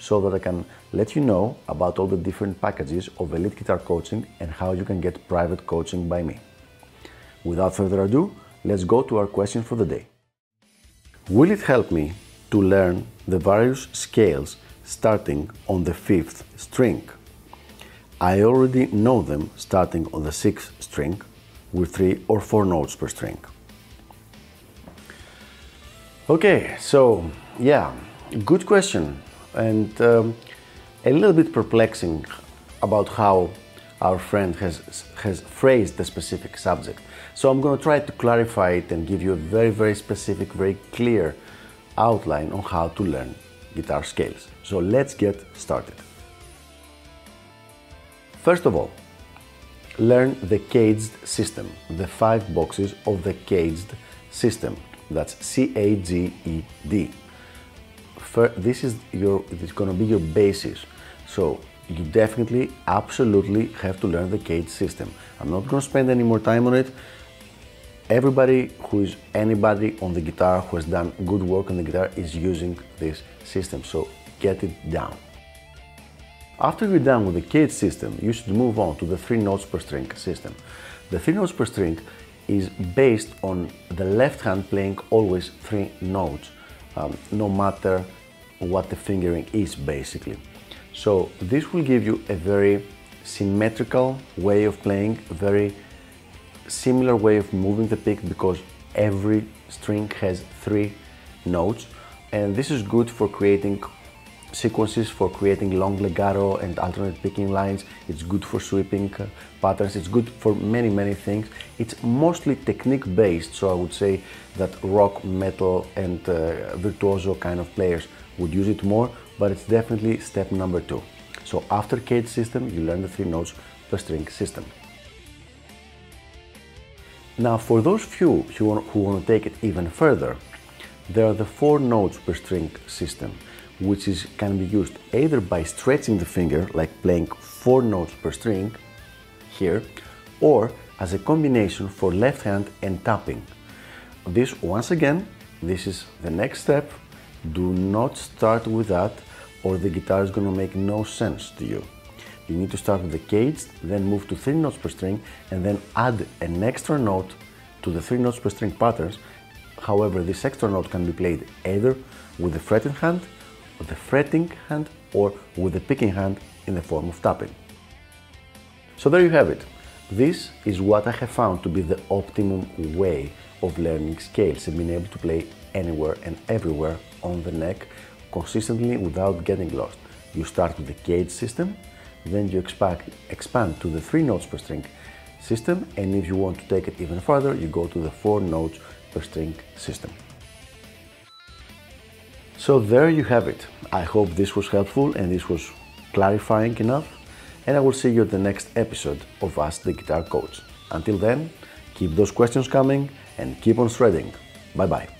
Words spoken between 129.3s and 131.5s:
it even further, there are the